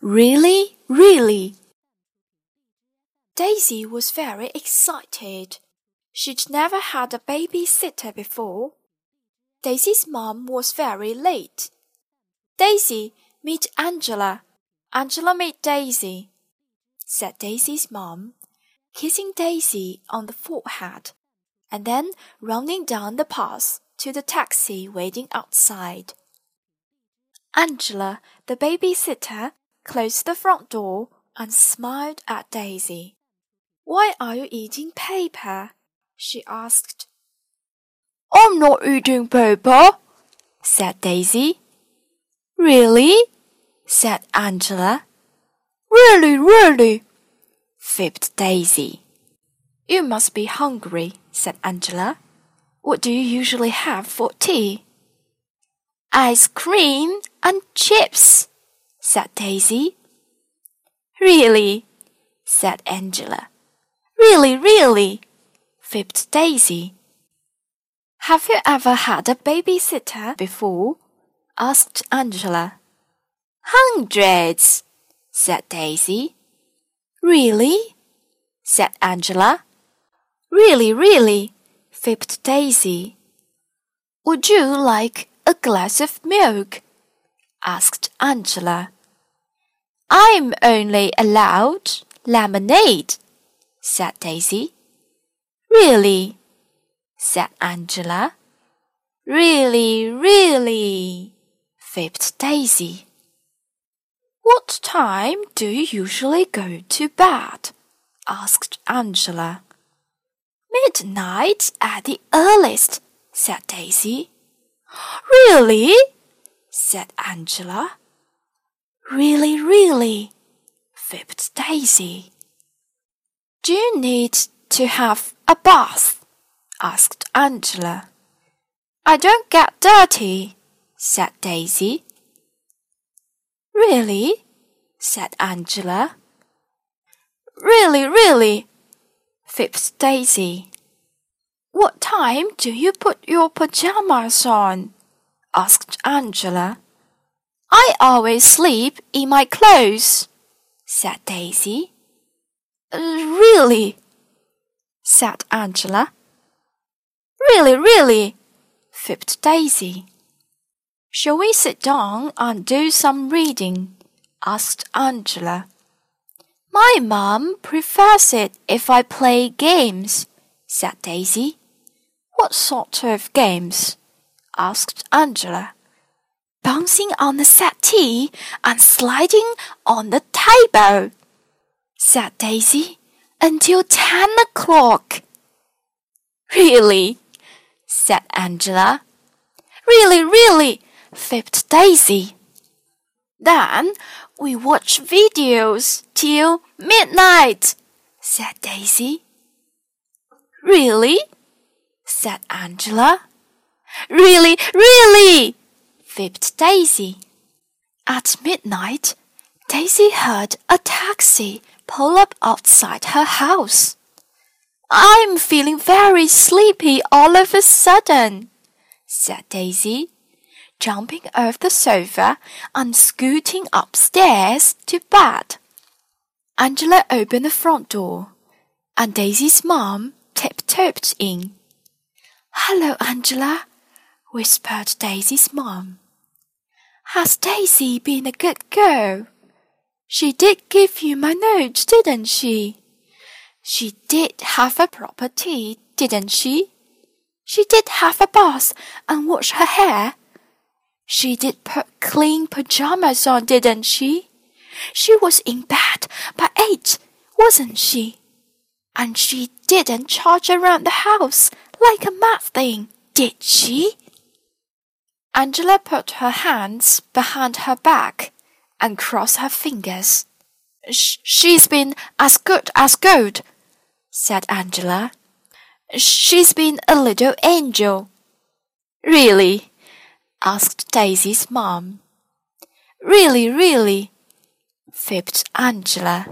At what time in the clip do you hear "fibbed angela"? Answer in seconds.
284.92-286.26